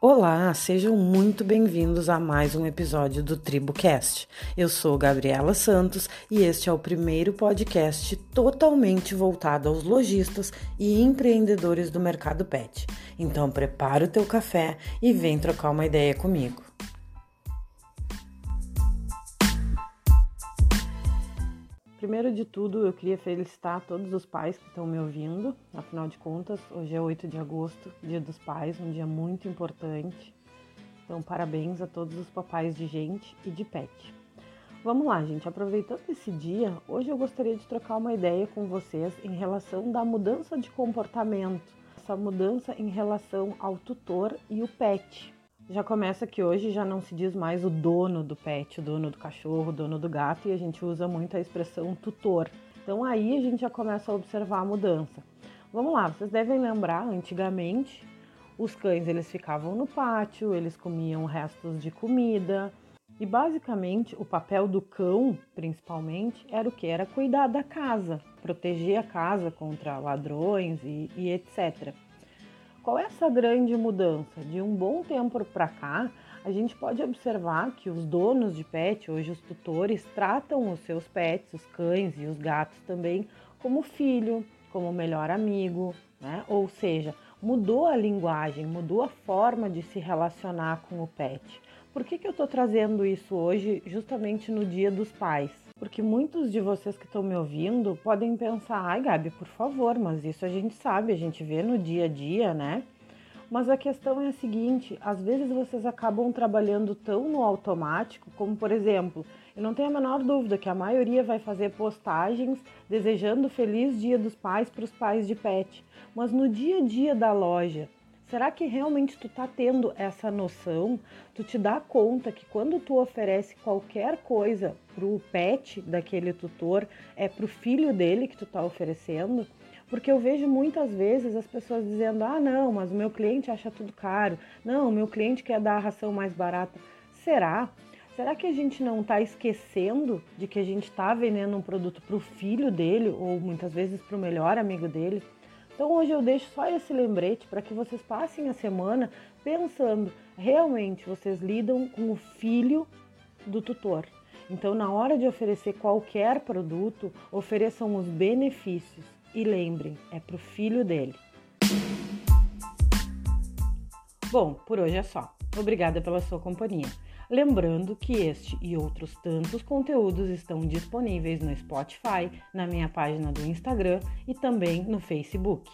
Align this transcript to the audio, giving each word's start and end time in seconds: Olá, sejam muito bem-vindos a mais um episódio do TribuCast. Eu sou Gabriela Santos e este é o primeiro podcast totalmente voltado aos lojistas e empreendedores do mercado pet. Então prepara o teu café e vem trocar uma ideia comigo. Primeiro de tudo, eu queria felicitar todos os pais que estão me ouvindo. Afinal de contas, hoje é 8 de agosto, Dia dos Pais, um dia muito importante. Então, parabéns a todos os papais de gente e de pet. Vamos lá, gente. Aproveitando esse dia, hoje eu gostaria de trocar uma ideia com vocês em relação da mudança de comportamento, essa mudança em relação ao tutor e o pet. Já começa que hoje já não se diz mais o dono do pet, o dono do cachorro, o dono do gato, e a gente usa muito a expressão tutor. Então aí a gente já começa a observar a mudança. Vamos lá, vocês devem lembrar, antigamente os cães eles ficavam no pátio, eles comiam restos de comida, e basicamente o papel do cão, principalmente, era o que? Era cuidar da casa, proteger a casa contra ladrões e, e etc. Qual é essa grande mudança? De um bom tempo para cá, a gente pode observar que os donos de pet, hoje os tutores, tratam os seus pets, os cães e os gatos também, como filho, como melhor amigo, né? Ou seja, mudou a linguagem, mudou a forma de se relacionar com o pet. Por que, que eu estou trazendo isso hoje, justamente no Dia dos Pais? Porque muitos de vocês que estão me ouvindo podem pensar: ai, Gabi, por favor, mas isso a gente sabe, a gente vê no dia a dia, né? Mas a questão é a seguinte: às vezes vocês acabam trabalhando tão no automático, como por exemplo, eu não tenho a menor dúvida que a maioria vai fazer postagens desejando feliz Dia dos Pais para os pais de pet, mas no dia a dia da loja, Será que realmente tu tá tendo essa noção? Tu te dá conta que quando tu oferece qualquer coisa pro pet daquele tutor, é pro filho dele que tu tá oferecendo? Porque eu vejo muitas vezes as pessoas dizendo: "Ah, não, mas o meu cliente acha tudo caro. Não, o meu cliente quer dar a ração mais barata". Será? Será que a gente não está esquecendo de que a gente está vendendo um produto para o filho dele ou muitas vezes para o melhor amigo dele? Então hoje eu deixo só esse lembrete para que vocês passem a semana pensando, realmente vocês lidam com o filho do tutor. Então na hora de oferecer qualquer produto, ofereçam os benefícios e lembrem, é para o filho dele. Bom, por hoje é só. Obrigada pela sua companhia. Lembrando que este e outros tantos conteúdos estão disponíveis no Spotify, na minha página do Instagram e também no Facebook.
Olá, 0.00 0.54
sejam 0.54 0.96
muito 0.96 1.42
bem-vindos 1.42 2.08
a 2.08 2.20
mais 2.20 2.54
um 2.54 2.64
episódio 2.64 3.20
do 3.20 3.36
TribuCast. 3.36 4.28
Eu 4.56 4.68
sou 4.68 4.96
Gabriela 4.96 5.54
Santos 5.54 6.08
e 6.30 6.44
este 6.44 6.68
é 6.68 6.72
o 6.72 6.78
primeiro 6.78 7.32
podcast 7.32 8.14
totalmente 8.32 9.12
voltado 9.12 9.68
aos 9.68 9.82
lojistas 9.82 10.52
e 10.78 11.02
empreendedores 11.02 11.90
do 11.90 11.98
mercado 11.98 12.44
pet. 12.44 12.86
Então 13.18 13.50
prepara 13.50 14.04
o 14.04 14.08
teu 14.08 14.24
café 14.24 14.78
e 15.02 15.12
vem 15.12 15.36
trocar 15.36 15.70
uma 15.70 15.84
ideia 15.84 16.14
comigo. 16.14 16.67
Primeiro 21.98 22.32
de 22.32 22.44
tudo, 22.44 22.86
eu 22.86 22.92
queria 22.92 23.18
felicitar 23.18 23.80
todos 23.80 24.12
os 24.12 24.24
pais 24.24 24.56
que 24.56 24.68
estão 24.68 24.86
me 24.86 25.00
ouvindo. 25.00 25.52
Afinal 25.74 26.06
de 26.06 26.16
contas, 26.16 26.60
hoje 26.70 26.94
é 26.94 27.00
8 27.00 27.26
de 27.26 27.36
agosto, 27.36 27.92
Dia 28.00 28.20
dos 28.20 28.38
Pais, 28.38 28.80
um 28.80 28.92
dia 28.92 29.04
muito 29.04 29.48
importante. 29.48 30.32
Então, 31.04 31.20
parabéns 31.20 31.82
a 31.82 31.88
todos 31.88 32.16
os 32.16 32.28
papais 32.28 32.76
de 32.76 32.86
gente 32.86 33.36
e 33.44 33.50
de 33.50 33.64
pet. 33.64 34.14
Vamos 34.84 35.08
lá, 35.08 35.24
gente. 35.24 35.48
Aproveitando 35.48 36.08
esse 36.08 36.30
dia, 36.30 36.72
hoje 36.86 37.08
eu 37.10 37.18
gostaria 37.18 37.56
de 37.56 37.66
trocar 37.66 37.96
uma 37.96 38.14
ideia 38.14 38.46
com 38.46 38.66
vocês 38.66 39.12
em 39.24 39.34
relação 39.34 39.90
da 39.90 40.04
mudança 40.04 40.56
de 40.56 40.70
comportamento, 40.70 41.74
essa 41.96 42.16
mudança 42.16 42.76
em 42.78 42.88
relação 42.88 43.56
ao 43.58 43.76
tutor 43.76 44.36
e 44.48 44.62
o 44.62 44.68
pet. 44.68 45.34
Já 45.70 45.84
começa 45.84 46.26
que 46.26 46.42
hoje 46.42 46.70
já 46.70 46.82
não 46.82 47.02
se 47.02 47.14
diz 47.14 47.34
mais 47.34 47.62
o 47.62 47.68
dono 47.68 48.24
do 48.24 48.34
pet, 48.34 48.80
o 48.80 48.82
dono 48.82 49.10
do 49.10 49.18
cachorro, 49.18 49.68
o 49.68 49.72
dono 49.72 49.98
do 49.98 50.08
gato, 50.08 50.48
e 50.48 50.52
a 50.52 50.56
gente 50.56 50.82
usa 50.82 51.06
muito 51.06 51.36
a 51.36 51.40
expressão 51.40 51.94
tutor. 51.94 52.50
Então 52.82 53.04
aí 53.04 53.36
a 53.36 53.40
gente 53.42 53.60
já 53.60 53.68
começa 53.68 54.10
a 54.10 54.14
observar 54.14 54.60
a 54.60 54.64
mudança. 54.64 55.22
Vamos 55.70 55.92
lá, 55.92 56.08
vocês 56.08 56.30
devem 56.30 56.58
lembrar, 56.58 57.06
antigamente 57.06 58.02
os 58.56 58.74
cães 58.74 59.06
eles 59.06 59.30
ficavam 59.30 59.74
no 59.74 59.86
pátio, 59.86 60.54
eles 60.54 60.74
comiam 60.74 61.26
restos 61.26 61.82
de 61.82 61.90
comida, 61.90 62.72
e 63.20 63.26
basicamente 63.26 64.16
o 64.18 64.24
papel 64.24 64.66
do 64.66 64.80
cão, 64.80 65.36
principalmente, 65.54 66.46
era 66.50 66.66
o 66.66 66.72
que? 66.72 66.86
Era 66.86 67.04
cuidar 67.04 67.46
da 67.46 67.62
casa, 67.62 68.22
proteger 68.40 68.98
a 68.98 69.02
casa 69.02 69.50
contra 69.50 69.98
ladrões 69.98 70.82
e, 70.82 71.10
e 71.14 71.28
etc. 71.30 71.92
Qual 72.88 72.98
é 72.98 73.02
essa 73.02 73.28
grande 73.28 73.76
mudança? 73.76 74.40
De 74.40 74.62
um 74.62 74.74
bom 74.74 75.02
tempo 75.02 75.44
para 75.44 75.68
cá, 75.68 76.10
a 76.42 76.50
gente 76.50 76.74
pode 76.74 77.02
observar 77.02 77.72
que 77.72 77.90
os 77.90 78.06
donos 78.06 78.56
de 78.56 78.64
pet, 78.64 79.10
hoje 79.10 79.30
os 79.30 79.40
tutores, 79.42 80.06
tratam 80.14 80.72
os 80.72 80.80
seus 80.80 81.06
pets, 81.06 81.52
os 81.52 81.66
cães 81.66 82.14
e 82.16 82.24
os 82.24 82.38
gatos 82.38 82.78
também, 82.86 83.28
como 83.58 83.82
filho, 83.82 84.42
como 84.72 84.90
melhor 84.90 85.30
amigo, 85.30 85.94
né? 86.18 86.42
Ou 86.48 86.66
seja, 86.66 87.14
mudou 87.42 87.84
a 87.84 87.94
linguagem, 87.94 88.64
mudou 88.64 89.02
a 89.02 89.08
forma 89.08 89.68
de 89.68 89.82
se 89.82 89.98
relacionar 89.98 90.80
com 90.88 91.02
o 91.02 91.06
pet. 91.06 91.60
Por 91.98 92.04
que, 92.04 92.16
que 92.16 92.28
eu 92.28 92.30
estou 92.30 92.46
trazendo 92.46 93.04
isso 93.04 93.34
hoje, 93.34 93.82
justamente 93.84 94.52
no 94.52 94.64
Dia 94.64 94.88
dos 94.88 95.10
Pais? 95.10 95.50
Porque 95.80 96.00
muitos 96.00 96.52
de 96.52 96.60
vocês 96.60 96.96
que 96.96 97.06
estão 97.06 97.24
me 97.24 97.34
ouvindo 97.34 97.98
podem 98.04 98.36
pensar: 98.36 98.80
ai, 98.84 99.02
Gabi, 99.02 99.30
por 99.30 99.48
favor, 99.48 99.98
mas 99.98 100.24
isso 100.24 100.44
a 100.44 100.48
gente 100.48 100.76
sabe, 100.76 101.12
a 101.12 101.16
gente 101.16 101.42
vê 101.42 101.60
no 101.60 101.76
dia 101.76 102.04
a 102.04 102.08
dia, 102.08 102.54
né? 102.54 102.84
Mas 103.50 103.68
a 103.68 103.76
questão 103.76 104.20
é 104.20 104.28
a 104.28 104.32
seguinte: 104.32 104.96
às 105.00 105.20
vezes 105.20 105.50
vocês 105.50 105.84
acabam 105.84 106.30
trabalhando 106.30 106.94
tão 106.94 107.28
no 107.28 107.42
automático, 107.42 108.30
como 108.36 108.54
por 108.54 108.70
exemplo, 108.70 109.26
eu 109.56 109.62
não 109.64 109.74
tenho 109.74 109.88
a 109.88 109.92
menor 109.92 110.22
dúvida 110.22 110.56
que 110.56 110.68
a 110.68 110.76
maioria 110.76 111.24
vai 111.24 111.40
fazer 111.40 111.72
postagens 111.72 112.62
desejando 112.88 113.48
feliz 113.48 114.00
Dia 114.00 114.16
dos 114.16 114.36
Pais 114.36 114.70
para 114.70 114.84
os 114.84 114.92
pais 114.92 115.26
de 115.26 115.34
pet, 115.34 115.84
mas 116.14 116.30
no 116.30 116.48
dia 116.48 116.78
a 116.78 116.80
dia 116.80 117.12
da 117.12 117.32
loja, 117.32 117.88
Será 118.28 118.50
que 118.50 118.66
realmente 118.66 119.16
tu 119.16 119.26
tá 119.26 119.48
tendo 119.48 119.90
essa 119.96 120.30
noção? 120.30 121.00
Tu 121.34 121.42
te 121.42 121.56
dá 121.56 121.80
conta 121.80 122.30
que 122.30 122.44
quando 122.44 122.78
tu 122.78 123.00
oferece 123.00 123.56
qualquer 123.64 124.18
coisa 124.18 124.76
pro 124.94 125.18
pet 125.32 125.80
daquele 125.80 126.34
tutor, 126.34 126.86
é 127.16 127.26
pro 127.26 127.48
filho 127.48 127.90
dele 127.90 128.28
que 128.28 128.36
tu 128.36 128.44
tá 128.44 128.62
oferecendo? 128.62 129.46
Porque 129.88 130.12
eu 130.12 130.18
vejo 130.18 130.46
muitas 130.46 130.92
vezes 130.92 131.34
as 131.34 131.46
pessoas 131.46 131.86
dizendo: 131.86 132.22
"Ah, 132.22 132.38
não, 132.38 132.70
mas 132.70 132.90
o 132.90 132.94
meu 132.94 133.08
cliente 133.08 133.50
acha 133.50 133.70
tudo 133.70 133.94
caro. 133.94 134.38
Não, 134.62 134.90
o 134.90 134.92
meu 134.92 135.08
cliente 135.08 135.42
quer 135.42 135.58
dar 135.58 135.76
a 135.76 135.80
ração 135.80 136.12
mais 136.12 136.34
barata". 136.34 136.78
Será? 137.24 137.70
Será 138.14 138.34
que 138.34 138.46
a 138.46 138.52
gente 138.52 138.82
não 138.82 139.00
está 139.00 139.22
esquecendo 139.22 140.22
de 140.36 140.46
que 140.46 140.58
a 140.58 140.64
gente 140.64 140.84
está 140.90 141.14
vendendo 141.14 141.56
um 141.56 141.62
produto 141.62 142.02
para 142.02 142.16
o 142.16 142.20
filho 142.20 142.70
dele 142.70 143.08
ou 143.08 143.40
muitas 143.40 143.72
vezes 143.72 144.02
para 144.02 144.16
o 144.18 144.20
melhor 144.20 144.58
amigo 144.58 144.86
dele? 144.86 145.22
Então 145.78 145.92
hoje 145.92 146.10
eu 146.10 146.20
deixo 146.20 146.44
só 146.56 146.68
esse 146.68 146.92
lembrete 146.92 147.46
para 147.46 147.62
que 147.62 147.72
vocês 147.72 148.02
passem 148.02 148.48
a 148.48 148.52
semana 148.52 149.12
pensando, 149.44 150.12
realmente 150.36 151.08
vocês 151.08 151.40
lidam 151.40 151.88
com 151.90 152.10
o 152.10 152.16
filho 152.16 152.84
do 153.46 153.62
tutor. 153.62 154.04
Então 154.50 154.74
na 154.74 154.90
hora 154.90 155.16
de 155.16 155.24
oferecer 155.24 155.74
qualquer 155.74 156.40
produto, 156.40 157.12
ofereçam 157.30 157.94
os 157.94 158.08
benefícios 158.08 159.06
e 159.32 159.44
lembrem, 159.44 159.96
é 160.10 160.18
para 160.18 160.34
o 160.34 160.38
filho 160.38 160.84
dele. 160.84 161.14
Bom, 164.32 164.54
por 164.54 164.80
hoje 164.80 164.96
é 164.96 165.02
só. 165.04 165.32
Obrigada 165.56 166.00
pela 166.00 166.20
sua 166.20 166.40
companhia. 166.40 166.88
Lembrando 167.30 167.94
que 167.94 168.14
este 168.14 168.56
e 168.62 168.74
outros 168.74 169.14
tantos 169.22 169.62
conteúdos 169.62 170.30
estão 170.30 170.60
disponíveis 170.60 171.40
no 171.40 171.54
Spotify, 171.54 172.30
na 172.54 172.66
minha 172.66 172.88
página 172.88 173.30
do 173.30 173.44
Instagram 173.44 174.00
e 174.26 174.34
também 174.34 174.82
no 174.84 174.98
Facebook. 174.98 175.70